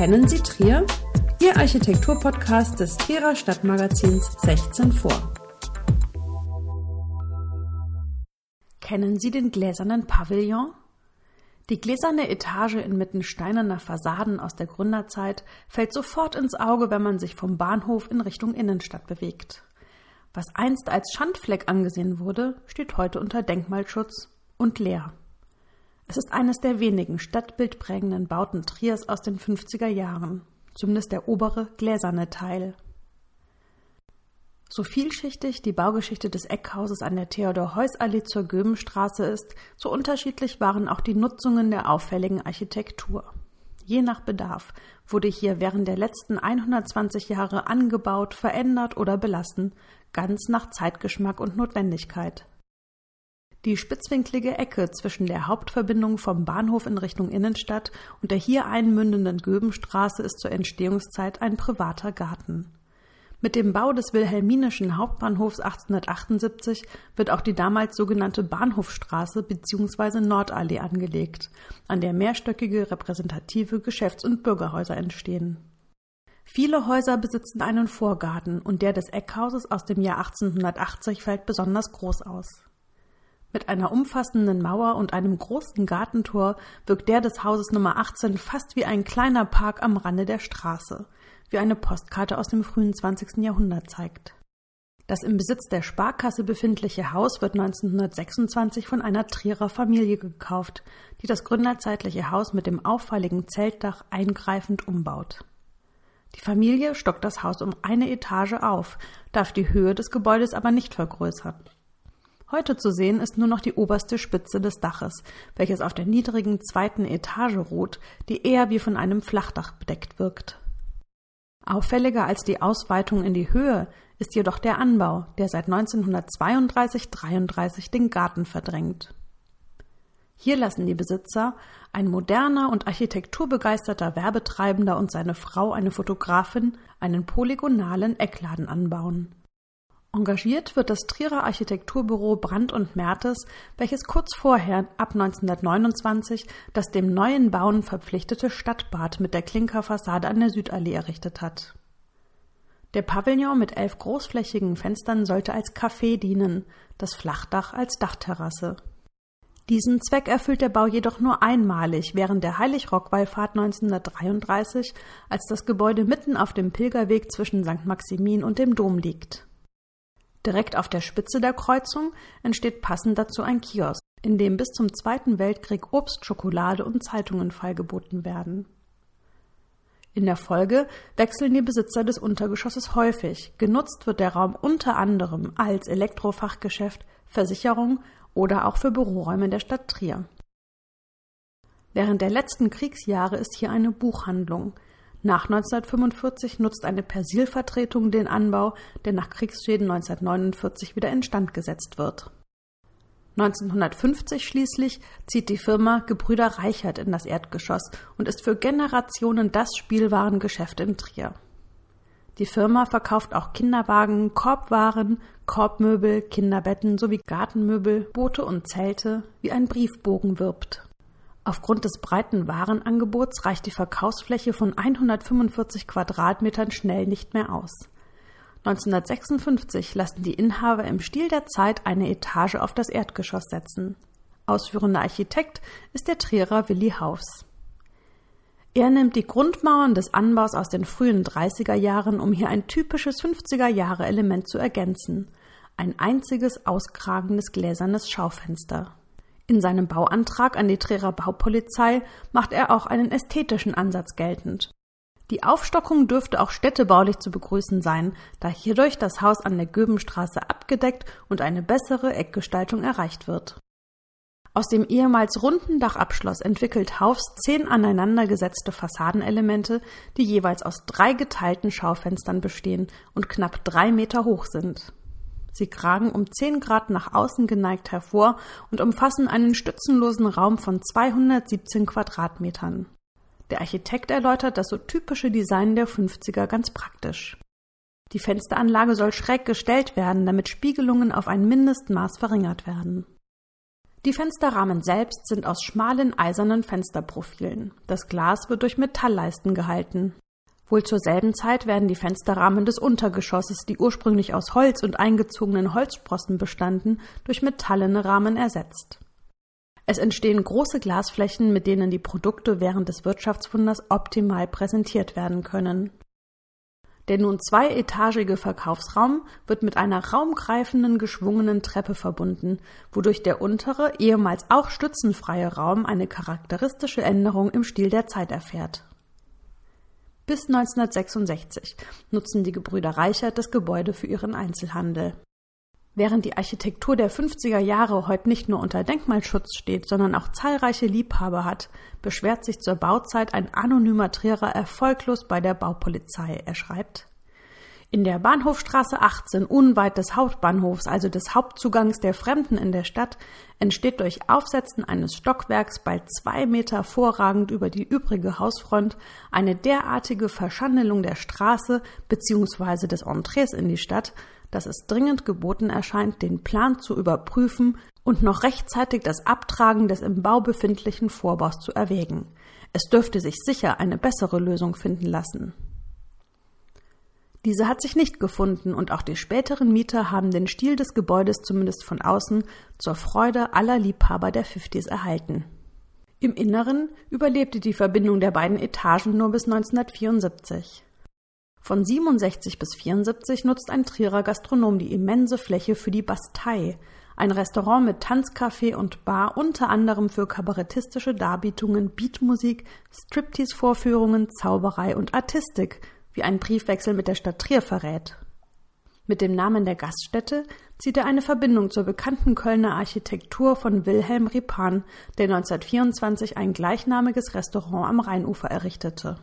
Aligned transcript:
Kennen 0.00 0.26
Sie 0.26 0.38
Trier? 0.38 0.86
Ihr 1.42 1.58
Architekturpodcast 1.58 2.80
des 2.80 2.96
Trierer 2.96 3.36
Stadtmagazins 3.36 4.34
16 4.40 4.92
vor. 4.92 5.34
Kennen 8.80 9.20
Sie 9.20 9.30
den 9.30 9.50
gläsernen 9.50 10.06
Pavillon? 10.06 10.72
Die 11.68 11.82
gläserne 11.82 12.30
Etage 12.30 12.76
inmitten 12.76 13.22
steinerner 13.22 13.78
Fassaden 13.78 14.40
aus 14.40 14.56
der 14.56 14.68
Gründerzeit 14.68 15.44
fällt 15.68 15.92
sofort 15.92 16.34
ins 16.34 16.54
Auge, 16.54 16.88
wenn 16.88 17.02
man 17.02 17.18
sich 17.18 17.34
vom 17.34 17.58
Bahnhof 17.58 18.10
in 18.10 18.22
Richtung 18.22 18.54
Innenstadt 18.54 19.06
bewegt. 19.06 19.64
Was 20.32 20.46
einst 20.54 20.88
als 20.88 21.12
Schandfleck 21.14 21.68
angesehen 21.68 22.20
wurde, 22.20 22.62
steht 22.64 22.96
heute 22.96 23.20
unter 23.20 23.42
Denkmalschutz 23.42 24.30
und 24.56 24.78
leer. 24.78 25.12
Es 26.10 26.16
ist 26.16 26.32
eines 26.32 26.58
der 26.58 26.80
wenigen 26.80 27.20
stadtbildprägenden 27.20 28.26
Bauten 28.26 28.62
Triers 28.62 29.08
aus 29.08 29.22
den 29.22 29.38
50er 29.38 29.86
Jahren, 29.86 30.42
zumindest 30.74 31.12
der 31.12 31.28
obere 31.28 31.68
gläserne 31.76 32.28
Teil. 32.28 32.74
So 34.68 34.82
vielschichtig 34.82 35.62
die 35.62 35.72
Baugeschichte 35.72 36.28
des 36.28 36.46
Eckhauses 36.46 37.00
an 37.02 37.14
der 37.14 37.28
Theodor-Heuss-Allee 37.28 38.24
zur 38.24 38.42
Göbenstraße 38.42 39.24
ist, 39.24 39.54
so 39.76 39.88
unterschiedlich 39.92 40.60
waren 40.60 40.88
auch 40.88 41.00
die 41.00 41.14
Nutzungen 41.14 41.70
der 41.70 41.88
auffälligen 41.88 42.44
Architektur. 42.44 43.32
Je 43.84 44.02
nach 44.02 44.22
Bedarf 44.22 44.74
wurde 45.06 45.28
hier 45.28 45.60
während 45.60 45.86
der 45.86 45.96
letzten 45.96 46.40
120 46.40 47.28
Jahre 47.28 47.68
angebaut, 47.68 48.34
verändert 48.34 48.96
oder 48.96 49.16
belassen, 49.16 49.76
ganz 50.12 50.48
nach 50.48 50.70
Zeitgeschmack 50.70 51.38
und 51.38 51.56
Notwendigkeit. 51.56 52.46
Die 53.66 53.76
spitzwinklige 53.76 54.56
Ecke 54.56 54.90
zwischen 54.90 55.26
der 55.26 55.46
Hauptverbindung 55.46 56.16
vom 56.16 56.46
Bahnhof 56.46 56.86
in 56.86 56.96
Richtung 56.96 57.28
Innenstadt 57.28 57.92
und 58.22 58.30
der 58.30 58.38
hier 58.38 58.64
einmündenden 58.64 59.36
Göbenstraße 59.36 60.22
ist 60.22 60.40
zur 60.40 60.50
Entstehungszeit 60.50 61.42
ein 61.42 61.58
privater 61.58 62.10
Garten. 62.10 62.72
Mit 63.42 63.56
dem 63.56 63.74
Bau 63.74 63.92
des 63.92 64.14
Wilhelminischen 64.14 64.96
Hauptbahnhofs 64.96 65.60
1878 65.60 66.86
wird 67.16 67.30
auch 67.30 67.42
die 67.42 67.54
damals 67.54 67.96
sogenannte 67.96 68.42
Bahnhofstraße 68.42 69.42
bzw. 69.42 70.20
Nordallee 70.20 70.78
angelegt, 70.78 71.50
an 71.86 72.00
der 72.00 72.14
mehrstöckige 72.14 72.90
repräsentative 72.90 73.80
Geschäfts- 73.80 74.24
und 74.24 74.42
Bürgerhäuser 74.42 74.96
entstehen. 74.96 75.58
Viele 76.44 76.86
Häuser 76.86 77.18
besitzen 77.18 77.60
einen 77.60 77.88
Vorgarten 77.88 78.60
und 78.60 78.80
der 78.80 78.94
des 78.94 79.10
Eckhauses 79.10 79.70
aus 79.70 79.84
dem 79.84 80.00
Jahr 80.00 80.18
1880 80.18 81.22
fällt 81.22 81.44
besonders 81.44 81.92
groß 81.92 82.22
aus. 82.22 82.69
Mit 83.52 83.68
einer 83.68 83.90
umfassenden 83.90 84.62
Mauer 84.62 84.94
und 84.94 85.12
einem 85.12 85.36
großen 85.36 85.84
Gartentor 85.84 86.56
wirkt 86.86 87.08
der 87.08 87.20
des 87.20 87.42
Hauses 87.42 87.72
Nummer 87.72 87.96
18 87.96 88.38
fast 88.38 88.76
wie 88.76 88.84
ein 88.84 89.02
kleiner 89.02 89.44
Park 89.44 89.82
am 89.82 89.96
Rande 89.96 90.24
der 90.24 90.38
Straße, 90.38 91.06
wie 91.50 91.58
eine 91.58 91.74
Postkarte 91.74 92.38
aus 92.38 92.48
dem 92.48 92.62
frühen 92.62 92.94
20. 92.94 93.38
Jahrhundert 93.38 93.90
zeigt. 93.90 94.34
Das 95.08 95.24
im 95.24 95.36
Besitz 95.36 95.66
der 95.66 95.82
Sparkasse 95.82 96.44
befindliche 96.44 97.12
Haus 97.12 97.42
wird 97.42 97.58
1926 97.58 98.86
von 98.86 99.02
einer 99.02 99.26
Trierer 99.26 99.68
Familie 99.68 100.16
gekauft, 100.16 100.84
die 101.20 101.26
das 101.26 101.42
gründerzeitliche 101.42 102.30
Haus 102.30 102.52
mit 102.52 102.68
dem 102.68 102.84
auffalligen 102.84 103.48
Zeltdach 103.48 104.04
eingreifend 104.10 104.86
umbaut. 104.86 105.44
Die 106.36 106.40
Familie 106.40 106.94
stockt 106.94 107.24
das 107.24 107.42
Haus 107.42 107.60
um 107.60 107.74
eine 107.82 108.08
Etage 108.08 108.52
auf, 108.52 108.98
darf 109.32 109.52
die 109.52 109.70
Höhe 109.70 109.96
des 109.96 110.12
Gebäudes 110.12 110.54
aber 110.54 110.70
nicht 110.70 110.94
vergrößern. 110.94 111.58
Heute 112.52 112.76
zu 112.76 112.90
sehen 112.90 113.20
ist 113.20 113.38
nur 113.38 113.46
noch 113.46 113.60
die 113.60 113.74
oberste 113.74 114.18
Spitze 114.18 114.60
des 114.60 114.80
Daches, 114.80 115.22
welches 115.54 115.80
auf 115.80 115.94
der 115.94 116.04
niedrigen 116.04 116.60
zweiten 116.60 117.04
Etage 117.04 117.58
ruht, 117.70 118.00
die 118.28 118.44
eher 118.44 118.70
wie 118.70 118.80
von 118.80 118.96
einem 118.96 119.22
Flachdach 119.22 119.70
bedeckt 119.72 120.18
wirkt. 120.18 120.58
Auffälliger 121.64 122.26
als 122.26 122.42
die 122.42 122.60
Ausweitung 122.60 123.22
in 123.22 123.34
die 123.34 123.52
Höhe 123.52 123.86
ist 124.18 124.34
jedoch 124.34 124.58
der 124.58 124.78
Anbau, 124.78 125.26
der 125.38 125.48
seit 125.48 125.68
1932-33 125.68 127.92
den 127.92 128.10
Garten 128.10 128.44
verdrängt. 128.44 129.14
Hier 130.34 130.56
lassen 130.56 130.86
die 130.86 130.96
Besitzer, 130.96 131.54
ein 131.92 132.08
moderner 132.08 132.72
und 132.72 132.88
architekturbegeisterter 132.88 134.16
Werbetreibender 134.16 134.96
und 134.96 135.12
seine 135.12 135.34
Frau, 135.34 135.72
eine 135.72 135.92
Fotografin, 135.92 136.76
einen 136.98 137.26
polygonalen 137.26 138.18
Eckladen 138.18 138.66
anbauen. 138.66 139.36
Engagiert 140.12 140.74
wird 140.74 140.90
das 140.90 141.06
Trierer 141.06 141.44
Architekturbüro 141.44 142.34
Brandt 142.34 142.72
und 142.72 142.96
Mertes, 142.96 143.46
welches 143.76 144.02
kurz 144.02 144.34
vorher 144.34 144.88
ab 144.96 145.12
1929 145.12 146.48
das 146.72 146.90
dem 146.90 147.14
neuen 147.14 147.52
Bauen 147.52 147.84
verpflichtete 147.84 148.50
Stadtbad 148.50 149.20
mit 149.20 149.34
der 149.34 149.42
Klinkerfassade 149.42 150.26
an 150.26 150.40
der 150.40 150.50
Südallee 150.50 150.94
errichtet 150.94 151.40
hat. 151.40 151.74
Der 152.94 153.02
Pavillon 153.02 153.56
mit 153.56 153.76
elf 153.76 153.98
großflächigen 153.98 154.74
Fenstern 154.74 155.26
sollte 155.26 155.54
als 155.54 155.76
Café 155.76 156.18
dienen, 156.18 156.64
das 156.98 157.14
Flachdach 157.14 157.72
als 157.72 157.96
Dachterrasse. 158.00 158.78
Diesen 159.68 160.02
Zweck 160.02 160.26
erfüllt 160.26 160.60
der 160.60 160.70
Bau 160.70 160.86
jedoch 160.88 161.20
nur 161.20 161.44
einmalig 161.44 162.16
während 162.16 162.42
der 162.42 162.58
Heiligrockwallfahrt 162.58 163.56
1933, 163.56 164.92
als 165.28 165.46
das 165.48 165.66
Gebäude 165.66 166.04
mitten 166.04 166.36
auf 166.36 166.52
dem 166.52 166.72
Pilgerweg 166.72 167.30
zwischen 167.30 167.62
St. 167.62 167.86
Maximin 167.86 168.42
und 168.42 168.58
dem 168.58 168.74
Dom 168.74 168.98
liegt. 168.98 169.46
Direkt 170.46 170.76
auf 170.76 170.88
der 170.88 171.00
Spitze 171.00 171.40
der 171.40 171.52
Kreuzung 171.52 172.12
entsteht 172.42 172.80
passend 172.80 173.18
dazu 173.18 173.42
ein 173.42 173.60
Kiosk, 173.60 174.02
in 174.22 174.38
dem 174.38 174.56
bis 174.56 174.68
zum 174.68 174.92
Zweiten 174.94 175.38
Weltkrieg 175.38 175.92
Obst, 175.92 176.24
Schokolade 176.24 176.84
und 176.84 177.04
Zeitungen 177.04 177.50
feilgeboten 177.50 178.24
werden. 178.24 178.66
In 180.12 180.26
der 180.26 180.36
Folge 180.36 180.88
wechseln 181.16 181.54
die 181.54 181.62
Besitzer 181.62 182.02
des 182.02 182.18
Untergeschosses 182.18 182.94
häufig. 182.94 183.52
Genutzt 183.58 184.06
wird 184.06 184.18
der 184.18 184.32
Raum 184.32 184.56
unter 184.60 184.96
anderem 184.96 185.52
als 185.56 185.86
Elektrofachgeschäft, 185.86 187.04
Versicherung 187.26 188.00
oder 188.34 188.66
auch 188.66 188.76
für 188.76 188.90
Büroräume 188.90 189.48
der 189.48 189.60
Stadt 189.60 189.88
Trier. 189.88 190.24
Während 191.92 192.22
der 192.22 192.30
letzten 192.30 192.70
Kriegsjahre 192.70 193.36
ist 193.36 193.56
hier 193.56 193.70
eine 193.70 193.92
Buchhandlung, 193.92 194.72
nach 195.22 195.44
1945 195.44 196.58
nutzt 196.60 196.84
eine 196.84 197.02
Persilvertretung 197.02 198.10
den 198.10 198.26
Anbau, 198.26 198.74
der 199.04 199.12
nach 199.12 199.28
Kriegsschäden 199.28 199.90
1949 199.90 200.96
wieder 200.96 201.10
instand 201.10 201.52
gesetzt 201.52 201.98
wird. 201.98 202.30
1950 203.36 204.46
schließlich 204.46 205.00
zieht 205.26 205.48
die 205.48 205.58
Firma 205.58 206.00
Gebrüder 206.00 206.46
Reichert 206.46 206.98
in 206.98 207.12
das 207.12 207.26
Erdgeschoss 207.26 207.90
und 208.18 208.28
ist 208.28 208.42
für 208.42 208.56
Generationen 208.56 209.52
das 209.52 209.68
Spielwarengeschäft 209.76 210.80
in 210.80 210.96
Trier. 210.96 211.34
Die 212.38 212.46
Firma 212.46 212.86
verkauft 212.86 213.34
auch 213.34 213.52
Kinderwagen, 213.52 214.34
Korbwaren, 214.34 215.20
Korbmöbel, 215.46 216.22
Kinderbetten 216.22 216.96
sowie 216.96 217.20
Gartenmöbel, 217.26 218.08
Boote 218.12 218.44
und 218.44 218.68
Zelte, 218.68 219.22
wie 219.42 219.52
ein 219.52 219.66
Briefbogen 219.66 220.38
wirbt. 220.38 220.89
Aufgrund 221.44 221.84
des 221.84 221.98
breiten 222.00 222.48
Warenangebots 222.48 223.46
reicht 223.46 223.66
die 223.66 223.70
Verkaufsfläche 223.70 224.52
von 224.52 224.76
145 224.76 225.86
Quadratmetern 225.86 226.70
schnell 226.70 227.06
nicht 227.06 227.32
mehr 227.34 227.52
aus. 227.52 227.88
1956 228.64 229.94
lassen 229.94 230.22
die 230.22 230.34
Inhaber 230.34 230.84
im 230.84 231.00
Stil 231.00 231.28
der 231.28 231.46
Zeit 231.46 231.86
eine 231.86 232.10
Etage 232.10 232.56
auf 232.56 232.74
das 232.74 232.90
Erdgeschoss 232.90 233.44
setzen. 233.44 233.96
Ausführender 234.44 235.00
Architekt 235.00 235.62
ist 235.94 236.08
der 236.08 236.18
Trierer 236.18 236.68
Willi 236.68 236.90
Haus. 236.90 237.46
Er 238.74 238.90
nimmt 238.90 239.16
die 239.16 239.26
Grundmauern 239.26 239.94
des 239.94 240.12
Anbaus 240.12 240.54
aus 240.54 240.68
den 240.68 240.84
frühen 240.84 241.24
30er 241.24 241.74
Jahren, 241.74 242.20
um 242.20 242.32
hier 242.32 242.48
ein 242.48 242.66
typisches 242.66 243.22
50er 243.22 243.66
Jahre 243.66 244.06
Element 244.06 244.48
zu 244.48 244.58
ergänzen. 244.58 245.28
Ein 245.76 245.98
einziges 245.98 246.66
auskragendes 246.66 247.52
gläsernes 247.52 248.10
Schaufenster. 248.10 248.94
In 249.50 249.60
seinem 249.60 249.88
Bauantrag 249.88 250.56
an 250.56 250.68
die 250.68 250.78
Trierer 250.78 251.10
Baupolizei 251.10 252.02
macht 252.30 252.52
er 252.52 252.70
auch 252.70 252.86
einen 252.86 253.10
ästhetischen 253.10 253.74
Ansatz 253.74 254.14
geltend. 254.14 254.70
Die 255.32 255.42
Aufstockung 255.42 256.06
dürfte 256.06 256.40
auch 256.40 256.50
städtebaulich 256.50 257.18
zu 257.18 257.32
begrüßen 257.32 257.82
sein, 257.82 258.14
da 258.38 258.46
hierdurch 258.46 258.96
das 258.96 259.22
Haus 259.22 259.40
an 259.44 259.56
der 259.56 259.66
Göbenstraße 259.66 260.48
abgedeckt 260.48 261.04
und 261.28 261.40
eine 261.40 261.62
bessere 261.62 262.14
Eckgestaltung 262.14 262.84
erreicht 262.84 263.26
wird. 263.26 263.58
Aus 264.54 264.68
dem 264.68 264.84
ehemals 264.84 265.42
runden 265.42 265.80
Dachabschloss 265.80 266.42
entwickelt 266.42 267.00
Haufs 267.00 267.34
zehn 267.44 267.66
aneinandergesetzte 267.66 268.70
Fassadenelemente, 268.70 269.80
die 270.16 270.24
jeweils 270.24 270.62
aus 270.62 270.84
drei 270.86 271.12
geteilten 271.12 271.72
Schaufenstern 271.72 272.40
bestehen 272.40 272.86
und 273.16 273.28
knapp 273.28 273.64
drei 273.64 273.90
Meter 273.90 274.24
hoch 274.24 274.44
sind. 274.44 274.92
Sie 275.52 275.66
kragen 275.66 276.10
um 276.10 276.30
10 276.30 276.60
Grad 276.60 276.90
nach 276.90 277.14
außen 277.14 277.46
geneigt 277.46 277.92
hervor 277.92 278.38
und 278.70 278.80
umfassen 278.80 279.28
einen 279.28 279.54
stützenlosen 279.54 280.26
Raum 280.26 280.58
von 280.58 280.80
217 280.82 281.86
Quadratmetern. 281.86 282.86
Der 283.50 283.60
Architekt 283.60 284.10
erläutert 284.10 284.58
das 284.58 284.68
so 284.68 284.76
typische 284.76 285.30
Design 285.30 285.74
der 285.74 285.88
50er 285.88 286.46
ganz 286.46 286.70
praktisch. 286.70 287.36
Die 288.12 288.18
Fensteranlage 288.18 288.94
soll 288.96 289.12
schräg 289.12 289.44
gestellt 289.44 289.96
werden, 289.96 290.26
damit 290.26 290.48
Spiegelungen 290.48 291.12
auf 291.12 291.28
ein 291.28 291.46
Mindestmaß 291.46 292.18
verringert 292.18 292.66
werden. 292.66 293.06
Die 294.06 294.12
Fensterrahmen 294.12 294.82
selbst 294.82 295.26
sind 295.26 295.46
aus 295.46 295.62
schmalen 295.62 296.18
eisernen 296.18 296.62
Fensterprofilen. 296.62 297.72
Das 297.86 298.08
Glas 298.08 298.48
wird 298.48 298.62
durch 298.62 298.78
Metallleisten 298.78 299.54
gehalten. 299.54 300.14
Wohl 300.70 300.84
zur 300.84 301.00
selben 301.00 301.34
Zeit 301.34 301.66
werden 301.66 301.88
die 301.88 301.96
Fensterrahmen 301.96 302.64
des 302.64 302.78
Untergeschosses, 302.78 303.66
die 303.66 303.76
ursprünglich 303.76 304.34
aus 304.34 304.54
Holz 304.54 304.82
und 304.84 305.00
eingezogenen 305.00 305.74
Holzsprossen 305.74 306.38
bestanden, 306.38 307.00
durch 307.24 307.42
metallene 307.42 308.04
Rahmen 308.04 308.36
ersetzt. 308.36 309.00
Es 309.86 309.98
entstehen 309.98 310.44
große 310.44 310.78
Glasflächen, 310.78 311.52
mit 311.52 311.66
denen 311.66 311.90
die 311.90 311.98
Produkte 311.98 312.60
während 312.60 312.88
des 312.88 313.04
Wirtschaftswunders 313.04 313.90
optimal 313.90 314.46
präsentiert 314.46 315.16
werden 315.16 315.42
können. 315.42 315.90
Der 317.08 317.18
nun 317.18 317.40
zweietagige 317.40 318.36
Verkaufsraum 318.36 319.22
wird 319.48 319.64
mit 319.64 319.76
einer 319.76 320.12
raumgreifenden 320.12 320.98
geschwungenen 320.98 321.62
Treppe 321.62 321.96
verbunden, 321.96 322.60
wodurch 322.92 323.24
der 323.24 323.42
untere, 323.42 323.94
ehemals 323.98 324.44
auch 324.48 324.70
stützenfreie 324.70 325.48
Raum 325.48 325.86
eine 325.86 326.06
charakteristische 326.06 327.02
Änderung 327.02 327.50
im 327.50 327.64
Stil 327.64 327.90
der 327.90 328.06
Zeit 328.06 328.30
erfährt. 328.30 328.84
Bis 330.30 330.46
1966 330.46 331.76
nutzen 332.12 332.44
die 332.44 332.52
Gebrüder 332.52 332.90
Reichert 332.90 333.36
das 333.36 333.50
Gebäude 333.50 333.92
für 333.92 334.06
ihren 334.06 334.36
Einzelhandel. 334.36 335.14
Während 335.96 336.24
die 336.24 336.36
Architektur 336.36 336.94
der 336.94 337.10
50er 337.10 337.58
Jahre 337.58 338.06
heute 338.06 338.28
nicht 338.28 338.48
nur 338.48 338.60
unter 338.60 338.84
Denkmalschutz 338.84 339.56
steht, 339.58 339.88
sondern 339.88 340.14
auch 340.14 340.30
zahlreiche 340.30 340.86
Liebhaber 340.86 341.44
hat, 341.44 341.68
beschwert 342.00 342.44
sich 342.44 342.60
zur 342.60 342.76
Bauzeit 342.76 343.34
ein 343.34 343.52
anonymer 343.52 344.12
Trierer 344.12 344.54
erfolglos 344.54 345.26
bei 345.26 345.40
der 345.40 345.54
Baupolizei. 345.54 346.40
Er 346.46 346.54
schreibt 346.54 347.08
in 347.92 348.04
der 348.04 348.20
Bahnhofstraße 348.20 349.02
18, 349.02 349.44
unweit 349.44 349.98
des 349.98 350.14
Hauptbahnhofs, 350.14 350.86
also 350.86 351.08
des 351.08 351.34
Hauptzugangs 351.34 351.98
der 351.98 352.14
Fremden 352.14 352.56
in 352.56 352.70
der 352.70 352.84
Stadt, 352.84 353.18
entsteht 353.58 353.98
durch 353.98 354.28
Aufsetzen 354.28 354.84
eines 354.84 355.14
Stockwerks 355.14 355.80
bald 355.80 356.04
zwei 356.08 356.46
Meter 356.46 356.84
vorragend 356.84 357.50
über 357.50 357.68
die 357.68 357.82
übrige 357.82 358.38
Hausfront 358.38 358.96
eine 359.32 359.56
derartige 359.56 360.28
Verschandelung 360.28 361.02
der 361.02 361.16
Straße 361.16 361.82
bzw. 362.08 362.86
des 362.86 363.02
Entrees 363.02 363.52
in 363.52 363.68
die 363.68 363.76
Stadt, 363.76 364.12
dass 364.52 364.66
es 364.66 364.86
dringend 364.86 365.24
geboten 365.24 365.68
erscheint, 365.68 366.22
den 366.22 366.44
Plan 366.44 366.78
zu 366.78 366.96
überprüfen 366.96 367.76
und 368.04 368.22
noch 368.22 368.44
rechtzeitig 368.44 369.02
das 369.02 369.26
Abtragen 369.26 369.88
des 369.88 370.00
im 370.00 370.22
Bau 370.22 370.40
befindlichen 370.40 371.10
Vorbaus 371.10 371.58
zu 371.58 371.72
erwägen. 371.72 372.26
Es 372.72 372.84
dürfte 372.84 373.20
sich 373.20 373.34
sicher 373.44 373.80
eine 373.80 373.98
bessere 373.98 374.38
Lösung 374.38 374.76
finden 374.76 375.06
lassen. 375.06 375.54
Diese 377.46 377.68
hat 377.68 377.80
sich 377.80 377.96
nicht 377.96 378.20
gefunden 378.20 378.74
und 378.74 378.92
auch 378.92 379.00
die 379.00 379.16
späteren 379.16 379.72
Mieter 379.72 380.10
haben 380.10 380.30
den 380.30 380.46
Stil 380.46 380.76
des 380.76 380.92
Gebäudes 380.92 381.38
zumindest 381.38 381.84
von 381.84 382.02
außen 382.02 382.44
zur 382.78 382.94
Freude 382.94 383.54
aller 383.54 383.78
Liebhaber 383.78 384.30
der 384.30 384.44
Fifties 384.44 384.86
erhalten. 384.86 385.44
Im 386.18 386.34
Inneren 386.34 386.90
überlebte 387.08 387.58
die 387.60 387.72
Verbindung 387.72 388.20
der 388.20 388.30
beiden 388.30 388.58
Etagen 388.58 389.16
nur 389.16 389.30
bis 389.30 389.46
1974. 389.46 390.84
Von 391.62 391.82
67 391.82 392.58
bis 392.58 392.74
74 392.76 393.44
nutzt 393.44 393.70
ein 393.70 393.84
Trierer 393.84 394.22
Gastronom 394.22 394.78
die 394.78 394.92
immense 394.92 395.38
Fläche 395.38 395.74
für 395.74 395.90
die 395.90 396.02
Bastei, 396.02 396.78
ein 397.16 397.30
Restaurant 397.30 397.86
mit 397.86 398.04
Tanzcafé 398.04 398.74
und 398.74 399.04
Bar 399.06 399.38
unter 399.38 399.70
anderem 399.70 400.10
für 400.10 400.26
kabarettistische 400.26 401.14
Darbietungen, 401.14 401.94
Beatmusik, 401.94 402.64
Striptease-Vorführungen, 402.90 404.28
Zauberei 404.30 404.96
und 404.96 405.14
Artistik 405.14 405.80
wie 406.12 406.22
ein 406.22 406.38
Briefwechsel 406.38 406.94
mit 406.94 407.08
der 407.08 407.14
Stadt 407.14 407.38
Trier 407.38 407.62
verrät. 407.62 408.16
Mit 409.06 409.20
dem 409.20 409.34
Namen 409.34 409.64
der 409.64 409.74
Gaststätte 409.74 410.44
zieht 410.78 410.96
er 410.96 411.04
eine 411.04 411.20
Verbindung 411.20 411.70
zur 411.70 411.84
bekannten 411.84 412.34
Kölner 412.34 412.76
Architektur 412.76 413.56
von 413.56 413.84
Wilhelm 413.84 414.28
Ripan, 414.28 414.84
der 415.18 415.24
1924 415.24 416.36
ein 416.36 416.52
gleichnamiges 416.52 417.34
Restaurant 417.34 417.88
am 417.88 418.00
Rheinufer 418.00 418.48
errichtete. 418.48 419.18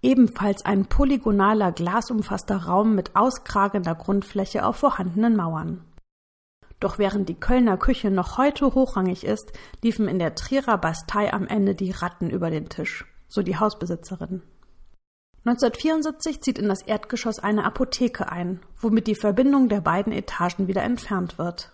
Ebenfalls 0.00 0.64
ein 0.64 0.86
polygonaler, 0.86 1.72
glasumfasster 1.72 2.56
Raum 2.56 2.94
mit 2.94 3.16
auskragender 3.16 3.94
Grundfläche 3.94 4.64
auf 4.64 4.76
vorhandenen 4.76 5.36
Mauern. 5.36 5.84
Doch 6.80 6.98
während 6.98 7.28
die 7.28 7.38
Kölner 7.38 7.76
Küche 7.76 8.10
noch 8.10 8.38
heute 8.38 8.74
hochrangig 8.74 9.24
ist, 9.24 9.52
liefen 9.82 10.08
in 10.08 10.18
der 10.18 10.36
Trierer 10.36 10.78
Bastei 10.78 11.32
am 11.32 11.46
Ende 11.48 11.74
die 11.74 11.90
Ratten 11.90 12.30
über 12.30 12.50
den 12.50 12.68
Tisch, 12.68 13.04
so 13.28 13.42
die 13.42 13.56
Hausbesitzerin. 13.56 14.42
1974 15.48 16.42
zieht 16.42 16.58
in 16.58 16.68
das 16.68 16.82
Erdgeschoss 16.82 17.38
eine 17.38 17.64
Apotheke 17.64 18.30
ein, 18.30 18.60
womit 18.80 19.06
die 19.06 19.14
Verbindung 19.14 19.70
der 19.70 19.80
beiden 19.80 20.12
Etagen 20.12 20.68
wieder 20.68 20.82
entfernt 20.82 21.38
wird. 21.38 21.72